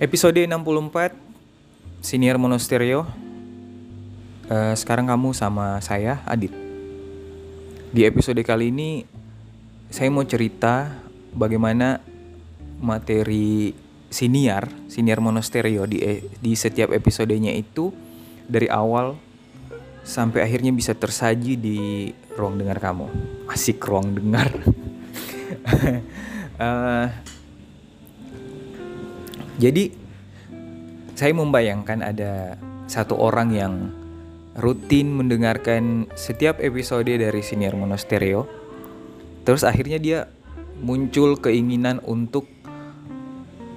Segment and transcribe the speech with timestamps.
[0.00, 1.12] Episode 64
[2.00, 3.04] Senior Monostereo
[4.48, 6.56] uh, Sekarang kamu sama saya, Adit.
[7.92, 9.04] Di episode kali ini
[9.92, 10.88] Saya mau cerita
[11.36, 12.00] Bagaimana
[12.80, 13.76] materi
[14.08, 16.00] siniar Siniar Monostereo di,
[16.40, 17.92] di setiap episodenya itu
[18.48, 19.20] Dari awal
[20.00, 22.08] Sampai akhirnya bisa tersaji di
[22.40, 23.04] ruang dengar kamu.
[23.52, 24.48] Asik ruang dengar.
[26.56, 27.04] Uh,
[29.60, 29.92] Jadi
[31.12, 32.56] saya membayangkan ada
[32.88, 33.74] satu orang yang
[34.56, 38.48] rutin mendengarkan setiap episode dari Siniar Monostereo.
[39.44, 40.18] Terus akhirnya dia
[40.80, 42.48] muncul keinginan untuk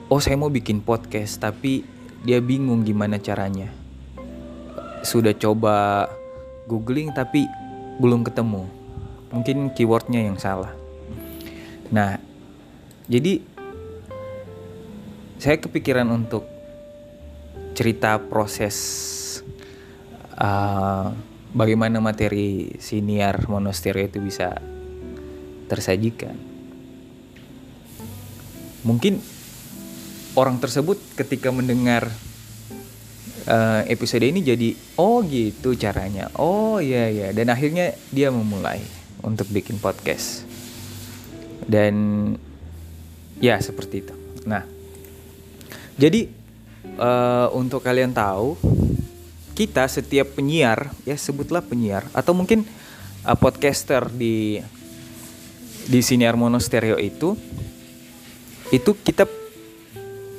[0.07, 1.83] oh saya mau bikin podcast tapi
[2.23, 3.67] dia bingung gimana caranya.
[5.03, 6.07] Sudah coba
[6.71, 7.43] googling tapi
[7.99, 8.63] belum ketemu.
[9.35, 10.71] Mungkin keywordnya yang salah.
[11.91, 12.15] Nah,
[13.11, 13.43] jadi
[15.43, 16.47] saya kepikiran untuk
[17.75, 18.79] cerita proses
[20.39, 21.11] uh,
[21.51, 24.55] bagaimana materi siniar monasterio itu bisa
[25.67, 26.39] tersajikan.
[28.87, 29.19] Mungkin
[30.39, 32.07] orang tersebut ketika mendengar
[33.43, 36.31] uh, episode ini jadi oh gitu caranya.
[36.39, 38.79] Oh iya iya dan akhirnya dia memulai
[39.19, 40.47] untuk bikin podcast.
[41.67, 42.31] Dan
[43.43, 44.15] ya seperti itu.
[44.47, 44.72] Nah,
[45.97, 46.29] jadi
[46.97, 48.57] uh, untuk kalian tahu,
[49.53, 52.65] kita setiap penyiar ya sebutlah penyiar atau mungkin
[53.21, 54.57] uh, podcaster di
[55.83, 57.37] di siniar monostereo itu
[58.73, 59.29] itu kita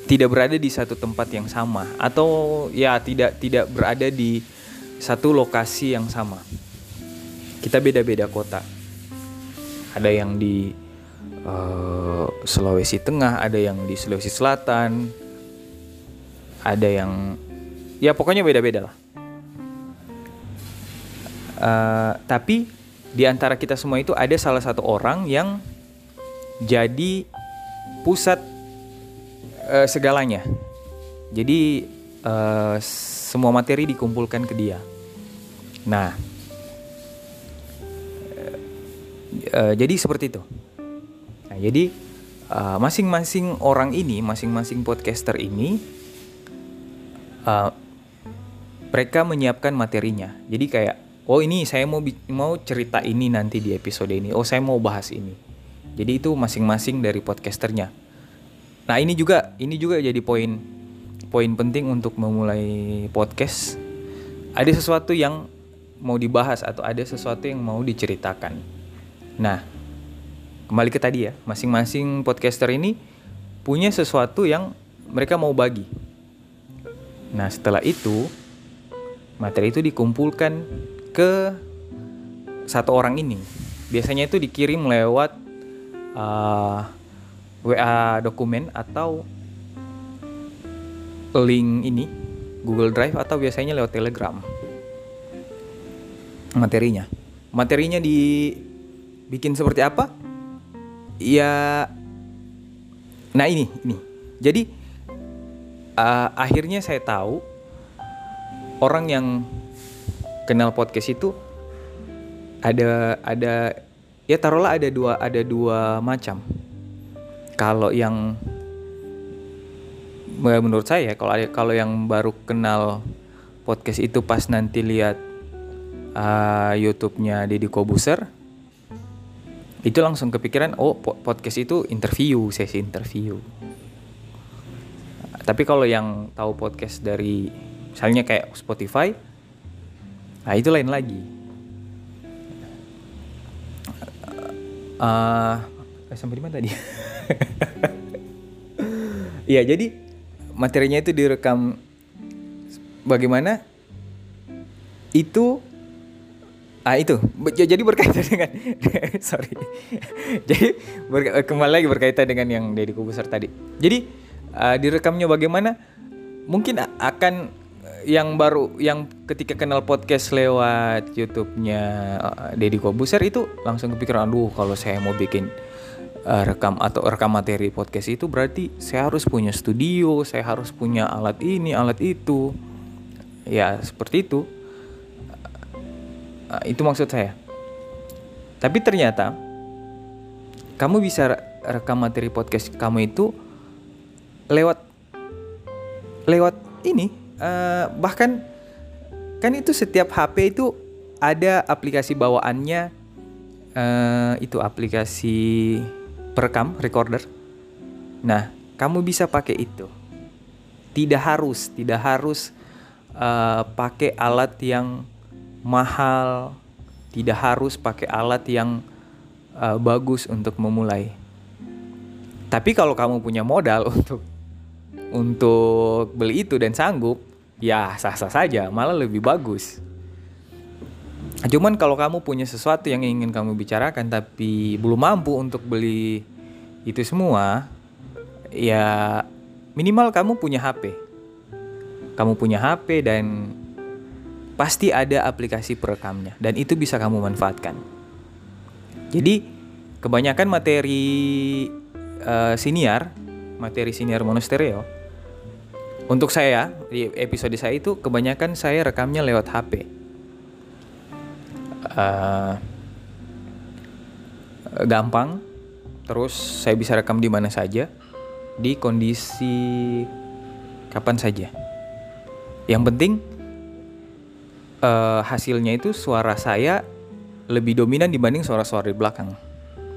[0.05, 4.43] tidak berada di satu tempat yang sama atau ya tidak tidak berada di
[4.99, 6.43] satu lokasi yang sama.
[7.63, 8.61] Kita beda-beda kota.
[9.95, 10.75] Ada yang di
[11.47, 15.09] uh, Sulawesi Tengah, ada yang di Sulawesi Selatan,
[16.65, 17.37] ada yang
[18.01, 18.95] ya pokoknya beda-beda lah.
[21.55, 22.67] Uh, tapi
[23.15, 25.63] di antara kita semua itu ada salah satu orang yang
[26.65, 27.29] jadi
[28.03, 28.43] pusat
[29.71, 30.43] uh, segalanya.
[31.31, 31.87] Jadi
[32.25, 32.81] uh,
[33.31, 34.81] semua materi dikumpulkan ke dia.
[35.87, 36.17] Nah
[39.53, 40.43] uh, jadi seperti itu.
[41.53, 41.93] Nah jadi
[42.55, 45.81] masing-masing uh, orang ini masing-masing podcaster ini
[47.45, 47.71] uh,
[48.95, 50.33] mereka menyiapkan materinya.
[50.47, 50.97] Jadi kayak,
[51.27, 51.99] oh ini saya mau
[52.31, 54.31] mau cerita ini nanti di episode ini.
[54.31, 55.35] Oh saya mau bahas ini.
[55.95, 57.91] Jadi itu masing-masing dari podcasternya.
[58.85, 60.61] Nah ini juga ini juga jadi poin
[61.31, 63.79] poin penting untuk memulai podcast.
[64.55, 65.51] Ada sesuatu yang
[65.99, 68.59] mau dibahas atau ada sesuatu yang mau diceritakan.
[69.39, 69.63] Nah
[70.71, 72.95] kembali ke tadi ya, masing-masing podcaster ini
[73.67, 74.77] punya sesuatu yang
[75.11, 75.87] mereka mau bagi
[77.35, 78.31] Nah, setelah itu
[79.43, 80.63] materi itu dikumpulkan
[81.11, 81.51] ke
[82.65, 83.37] satu orang ini.
[83.91, 85.35] Biasanya itu dikirim lewat
[86.15, 86.87] uh,
[87.67, 89.27] WA dokumen atau
[91.35, 92.07] link ini
[92.63, 94.39] Google Drive atau biasanya lewat Telegram.
[96.55, 97.11] Materinya.
[97.51, 100.07] Materinya dibikin seperti apa?
[101.19, 101.87] Ya
[103.35, 103.99] Nah, ini ini.
[104.39, 104.71] Jadi
[105.99, 107.41] uh, akhirnya saya tahu
[108.83, 109.27] orang yang
[110.45, 111.33] kenal podcast itu
[112.61, 113.77] ada ada
[114.29, 116.41] ya taruhlah ada dua ada dua macam.
[117.55, 118.35] Kalau yang
[120.43, 123.01] menurut saya kalau kalau yang baru kenal
[123.63, 125.17] podcast itu pas nanti lihat
[126.19, 128.27] uh, YouTube-nya Deddy Kobuser
[129.85, 133.37] itu langsung kepikiran oh podcast itu interview sesi interview
[135.45, 137.53] tapi kalau yang tahu podcast dari
[137.93, 139.13] misalnya kayak Spotify,
[140.43, 141.21] nah itu lain lagi.
[144.95, 145.61] Uh,
[146.17, 146.71] sampai di mana tadi?
[149.45, 149.93] Iya, jadi
[150.57, 151.77] materinya itu direkam
[153.05, 153.61] bagaimana
[155.13, 155.61] itu
[156.85, 157.17] ah itu
[157.53, 158.51] jadi berkaitan dengan
[159.25, 159.53] sorry
[160.49, 160.77] jadi
[161.49, 163.49] kembali lagi berkaitan dengan yang dari kubusar tadi
[163.81, 164.05] jadi
[164.55, 165.77] uh, direkamnya bagaimana
[166.47, 167.65] mungkin akan
[168.05, 171.83] yang baru yang ketika kenal podcast lewat YouTube-nya
[172.21, 175.49] uh, Deddy Kobuser itu langsung kepikiran aduh kalau saya mau bikin
[176.25, 181.09] uh, rekam atau rekam materi podcast itu berarti saya harus punya studio, saya harus punya
[181.09, 182.53] alat ini, alat itu.
[183.45, 184.49] Ya, seperti itu.
[186.49, 187.37] Uh, itu maksud saya.
[188.61, 189.37] Tapi ternyata
[190.81, 193.33] kamu bisa rekam materi podcast kamu itu
[194.49, 194.79] lewat
[196.25, 196.55] lewat
[196.85, 197.09] ini
[197.41, 198.41] uh, bahkan
[199.41, 200.73] kan itu setiap HP itu
[201.21, 202.93] ada aplikasi bawaannya
[203.75, 205.81] uh, itu aplikasi
[206.33, 207.23] perekam recorder.
[208.25, 208.51] Nah,
[208.81, 209.87] kamu bisa pakai itu.
[210.95, 212.55] Tidak harus, tidak harus
[213.15, 215.03] uh, pakai alat yang
[215.61, 216.55] mahal,
[217.11, 218.81] tidak harus pakai alat yang
[219.59, 221.11] uh, bagus untuk memulai.
[222.49, 224.23] Tapi kalau kamu punya modal untuk
[225.15, 227.23] untuk beli itu dan sanggup,
[227.63, 229.79] ya sah-sah saja, malah lebih bagus.
[231.45, 236.25] Cuman kalau kamu punya sesuatu yang ingin kamu bicarakan tapi belum mampu untuk beli
[236.89, 237.69] itu semua,
[238.49, 239.21] ya
[239.77, 240.97] minimal kamu punya HP.
[242.15, 243.51] Kamu punya HP dan
[244.55, 247.75] pasti ada aplikasi perekamnya dan itu bisa kamu manfaatkan.
[249.11, 249.43] Jadi
[249.99, 251.07] kebanyakan materi
[252.23, 253.11] uh, siniar,
[253.59, 255.05] materi siniar monostereo
[256.05, 259.89] untuk saya di episode saya itu kebanyakan saya rekamnya lewat HP.
[261.95, 262.55] Uh, eh,
[264.85, 265.41] gampang,
[266.05, 267.89] terus saya bisa rekam di mana saja,
[268.61, 270.05] di kondisi
[270.93, 271.49] kapan saja.
[272.69, 273.13] Yang penting
[274.85, 276.85] uh, hasilnya itu suara saya
[277.49, 279.33] lebih dominan dibanding suara-suara di belakang.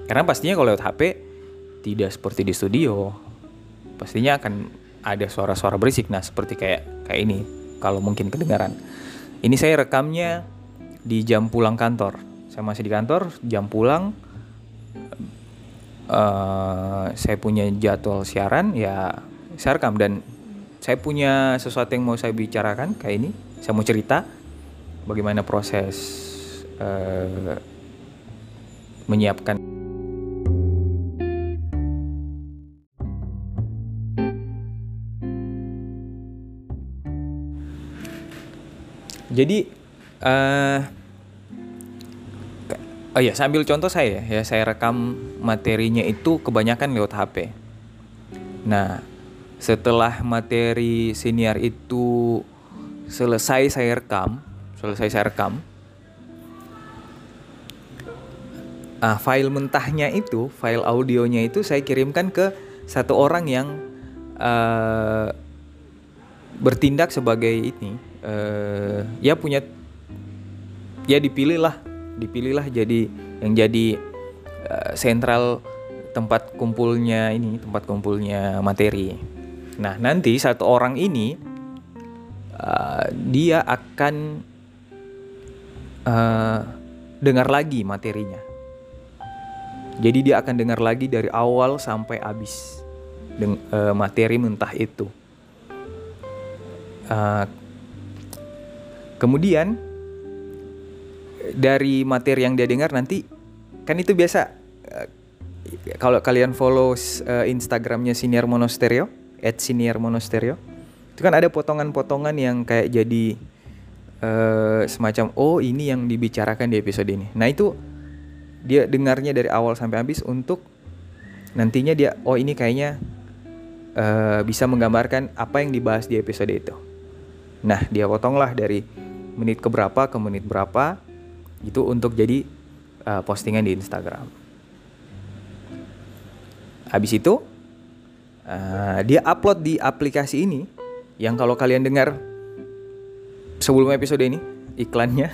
[0.08, 1.02] Karena pastinya kalau lewat HP
[1.84, 3.27] tidak seperti di studio,
[3.98, 4.70] pastinya akan
[5.04, 6.08] ada suara-suara berisik.
[6.08, 7.38] Nah seperti kayak kayak ini
[7.82, 8.74] kalau mungkin kedengaran.
[9.42, 10.46] Ini saya rekamnya
[11.02, 12.20] di jam pulang kantor.
[12.50, 14.14] Saya masih di kantor jam pulang
[16.10, 19.22] uh, saya punya jadwal siaran ya
[19.56, 19.96] saya rekam.
[19.96, 20.26] Dan
[20.82, 23.30] saya punya sesuatu yang mau saya bicarakan kayak ini.
[23.62, 24.26] Saya mau cerita
[25.06, 25.96] bagaimana proses
[26.78, 27.58] uh,
[29.08, 29.77] menyiapkan
[39.38, 39.70] Jadi
[40.26, 40.80] uh,
[43.14, 47.54] oh ya sambil contoh saya ya saya rekam materinya itu kebanyakan lewat HP.
[48.66, 49.06] Nah
[49.62, 52.42] setelah materi senior itu
[53.06, 54.42] selesai saya rekam,
[54.82, 55.62] selesai saya rekam,
[59.02, 62.54] ah, file mentahnya itu, file audionya itu saya kirimkan ke
[62.86, 63.68] satu orang yang
[64.38, 65.34] uh,
[66.62, 67.98] bertindak sebagai ini
[68.28, 69.64] uh, ya punya
[71.08, 71.80] ya dipilih lah
[72.20, 73.08] dipilih lah jadi
[73.40, 73.96] yang jadi
[74.68, 75.64] uh, sentral
[76.12, 79.14] tempat kumpulnya ini tempat kumpulnya materi.
[79.78, 81.38] Nah nanti satu orang ini
[82.58, 84.16] uh, dia akan
[86.10, 86.60] uh,
[87.22, 88.42] dengar lagi materinya.
[89.98, 92.82] Jadi dia akan dengar lagi dari awal sampai habis
[93.38, 95.06] dengan uh, materi mentah itu.
[97.08, 97.46] Uh,
[99.18, 99.78] Kemudian
[101.54, 103.24] dari materi yang dia dengar nanti
[103.88, 104.52] kan itu biasa
[104.94, 105.08] uh,
[105.98, 109.10] kalau kalian follow uh, Instagramnya Senior Monasterio,
[109.44, 110.56] at Senior Monasterio,
[111.14, 113.26] itu kan ada potongan-potongan yang kayak jadi
[114.24, 117.28] uh, semacam oh ini yang dibicarakan di episode ini.
[117.36, 117.74] Nah itu
[118.64, 120.60] dia dengarnya dari awal sampai habis untuk
[121.56, 123.00] nantinya dia oh ini kayaknya
[123.98, 126.76] uh, bisa menggambarkan apa yang dibahas di episode itu.
[127.66, 129.07] Nah dia potonglah dari
[129.38, 130.98] menit keberapa ke menit berapa
[131.62, 132.44] itu untuk jadi
[133.06, 134.26] uh, postingan di Instagram.
[136.90, 137.40] Habis itu
[138.48, 140.66] uh, dia upload di aplikasi ini
[141.22, 142.18] yang kalau kalian dengar
[143.62, 144.38] sebelum episode ini
[144.78, 145.34] iklannya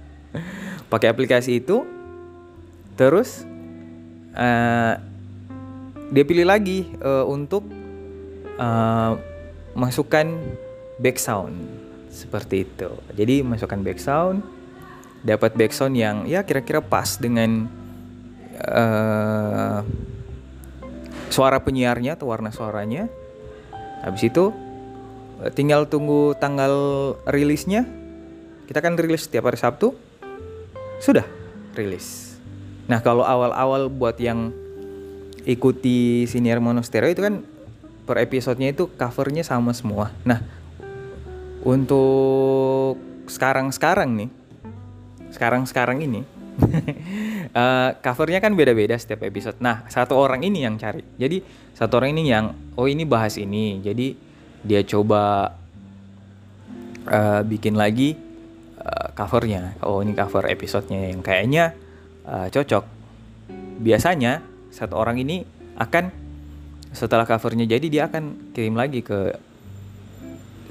[0.92, 1.84] pakai aplikasi itu
[2.96, 3.44] terus
[4.32, 4.96] uh,
[6.08, 7.68] dia pilih lagi uh, untuk
[8.56, 9.18] uh,
[9.74, 10.30] masukkan
[11.02, 11.83] back sound
[12.14, 12.90] seperti itu.
[13.10, 14.46] Jadi masukkan background,
[15.26, 17.66] dapat background yang ya kira-kira pas dengan
[18.62, 19.82] uh,
[21.34, 23.10] suara penyiarnya atau warna suaranya.
[24.06, 24.54] Habis itu
[25.42, 26.72] eh, tinggal tunggu tanggal
[27.26, 27.82] rilisnya.
[28.70, 29.96] Kita kan rilis setiap hari Sabtu.
[31.02, 31.26] Sudah
[31.74, 32.38] rilis.
[32.86, 34.52] Nah, kalau awal-awal buat yang
[35.44, 37.44] ikuti senior monostereo itu kan
[38.04, 40.12] per episodenya itu covernya sama semua.
[40.24, 40.40] Nah,
[41.64, 44.30] untuk sekarang-sekarang nih,
[45.32, 46.20] sekarang-sekarang ini,
[47.56, 49.56] uh, covernya kan beda-beda setiap episode.
[49.64, 51.00] Nah, satu orang ini yang cari.
[51.16, 51.40] Jadi
[51.72, 53.80] satu orang ini yang, oh ini bahas ini.
[53.80, 54.12] Jadi
[54.64, 55.56] dia coba
[57.08, 58.16] uh, bikin lagi
[58.80, 59.80] uh, covernya.
[59.84, 61.72] Oh ini cover episodenya yang kayaknya
[62.28, 62.84] uh, cocok.
[63.80, 65.44] Biasanya satu orang ini
[65.80, 66.12] akan
[66.94, 69.34] setelah covernya jadi dia akan kirim lagi ke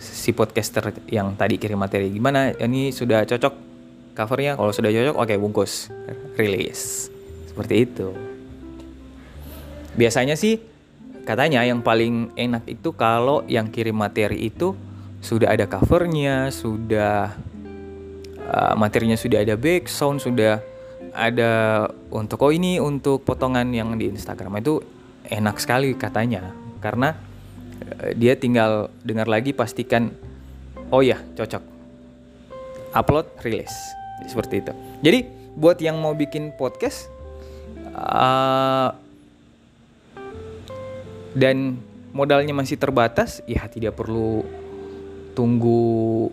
[0.03, 2.11] si podcaster yang tadi kirim materi.
[2.11, 2.51] Gimana?
[2.51, 3.53] Ini sudah cocok
[4.13, 4.59] covernya?
[4.59, 5.87] Kalau sudah cocok oke bungkus.
[6.35, 7.07] Rilis.
[7.47, 8.11] Seperti itu.
[9.95, 10.59] Biasanya sih
[11.23, 14.75] katanya yang paling enak itu kalau yang kirim materi itu
[15.23, 17.31] sudah ada covernya sudah
[18.43, 20.59] uh, materinya sudah ada background sudah
[21.13, 24.59] ada untuk oh ini untuk potongan yang di Instagram.
[24.59, 24.81] Itu
[25.29, 26.51] enak sekali katanya.
[26.81, 27.15] Karena
[28.17, 30.13] dia tinggal dengar lagi pastikan
[30.93, 31.63] oh ya cocok.
[32.93, 33.73] Upload rilis.
[34.29, 34.73] Seperti itu.
[35.01, 35.19] Jadi
[35.57, 37.09] buat yang mau bikin podcast
[37.93, 38.93] uh,
[41.33, 41.81] dan
[42.13, 44.45] modalnya masih terbatas ya tidak perlu
[45.33, 46.29] tunggu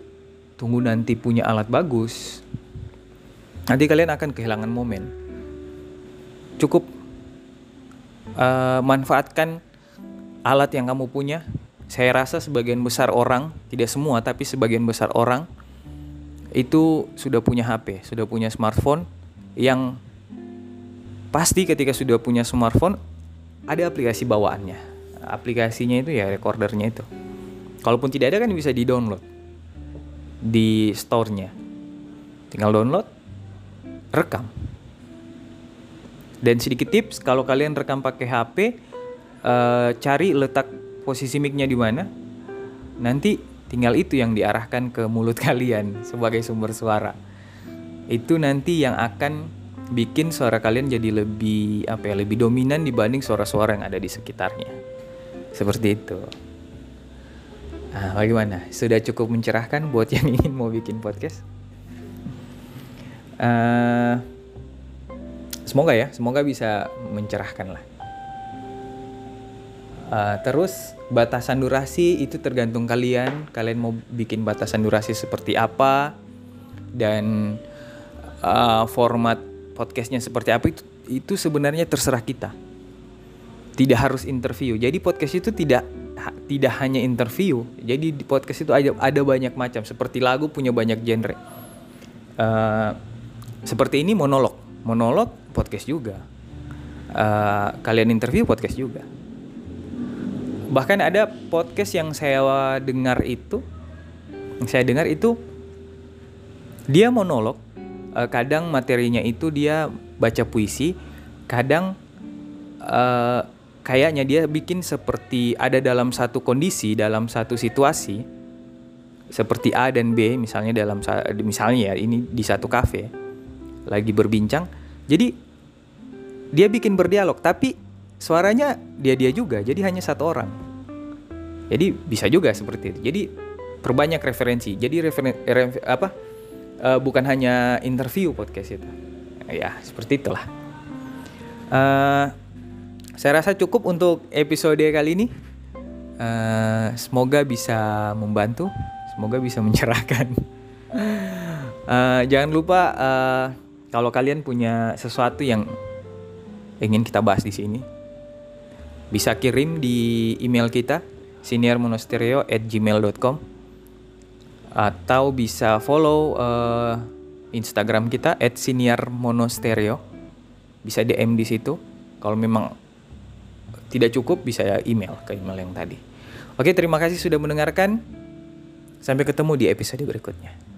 [0.57, 2.45] tunggu nanti punya alat bagus.
[3.65, 5.03] Nanti kalian akan kehilangan momen.
[6.61, 6.85] Cukup
[8.37, 9.61] uh, manfaatkan
[10.41, 11.45] alat yang kamu punya,
[11.91, 15.45] saya rasa sebagian besar orang, tidak semua tapi sebagian besar orang
[16.51, 19.07] itu sudah punya HP, sudah punya smartphone
[19.55, 19.95] yang
[21.31, 22.99] pasti ketika sudah punya smartphone
[23.63, 24.75] ada aplikasi bawaannya.
[25.21, 27.03] Aplikasinya itu ya recordernya itu.
[27.81, 29.21] Kalaupun tidak ada kan bisa di-download
[30.41, 31.49] di store-nya.
[32.51, 33.07] Tinggal download,
[34.11, 34.49] rekam.
[36.41, 38.57] Dan sedikit tips kalau kalian rekam pakai HP,
[39.45, 40.67] uh, cari letak
[41.03, 42.03] posisi micnya di mana.
[43.01, 47.13] Nanti tinggal itu yang diarahkan ke mulut kalian sebagai sumber suara.
[48.11, 53.75] Itu nanti yang akan bikin suara kalian jadi lebih apa ya, lebih dominan dibanding suara-suara
[53.75, 54.71] yang ada di sekitarnya.
[55.51, 56.19] Seperti itu.
[57.91, 58.71] Nah, bagaimana?
[58.71, 61.43] Sudah cukup mencerahkan buat yang ingin mau bikin podcast?
[63.35, 64.21] Uh,
[65.67, 67.83] semoga ya, semoga bisa mencerahkan lah.
[70.11, 73.47] Uh, terus batasan durasi itu tergantung kalian.
[73.55, 76.11] Kalian mau bikin batasan durasi seperti apa
[76.91, 77.55] dan
[78.43, 79.39] uh, format
[79.71, 82.51] podcastnya seperti apa itu itu sebenarnya terserah kita.
[83.71, 84.75] Tidak harus interview.
[84.75, 85.87] Jadi podcast itu tidak
[86.51, 87.63] tidak hanya interview.
[87.79, 89.87] Jadi di podcast itu ada ada banyak macam.
[89.87, 91.39] Seperti lagu punya banyak genre.
[92.35, 92.91] Uh,
[93.63, 94.59] seperti ini monolog.
[94.83, 96.19] Monolog podcast juga.
[97.15, 99.20] Uh, kalian interview podcast juga
[100.71, 103.59] bahkan ada podcast yang saya dengar itu
[104.63, 105.35] yang saya dengar itu
[106.87, 107.59] dia monolog
[108.15, 110.95] uh, kadang materinya itu dia baca puisi
[111.45, 111.93] kadang
[112.79, 113.43] uh,
[113.83, 118.41] kayaknya dia bikin seperti ada dalam satu kondisi dalam satu situasi
[119.31, 120.99] seperti A dan B misalnya dalam
[121.43, 123.07] misalnya ya ini di satu kafe
[123.87, 124.67] lagi berbincang.
[125.07, 125.33] Jadi
[126.51, 127.73] dia bikin berdialog tapi
[128.21, 130.49] suaranya dia dia juga jadi hanya satu orang.
[131.73, 132.99] Jadi bisa juga seperti itu.
[133.01, 133.21] Jadi
[133.81, 134.77] perbanyak referensi.
[134.77, 136.13] Jadi referen, refer, apa
[136.85, 138.89] uh, bukan hanya interview podcast itu.
[139.49, 140.45] Ya seperti itulah.
[141.71, 142.29] Uh,
[143.17, 145.27] saya rasa cukup untuk episode kali ini.
[146.21, 148.69] Uh, semoga bisa membantu
[149.11, 150.31] semoga bisa mencerahkan
[151.89, 153.45] uh, jangan lupa uh,
[153.91, 155.67] kalau kalian punya sesuatu yang
[156.79, 158.00] ingin kita bahas di sini
[159.11, 161.03] bisa kirim di email kita
[161.43, 163.35] seniormonasterio at gmail.com
[164.71, 166.95] atau bisa follow uh,
[167.51, 169.99] Instagram kita at seniormonasterio.
[170.81, 171.75] Bisa DM di situ.
[172.23, 172.71] Kalau memang
[173.91, 175.99] tidak cukup bisa ya email ke email yang tadi.
[176.55, 177.99] Oke terima kasih sudah mendengarkan.
[179.03, 180.70] Sampai ketemu di episode berikutnya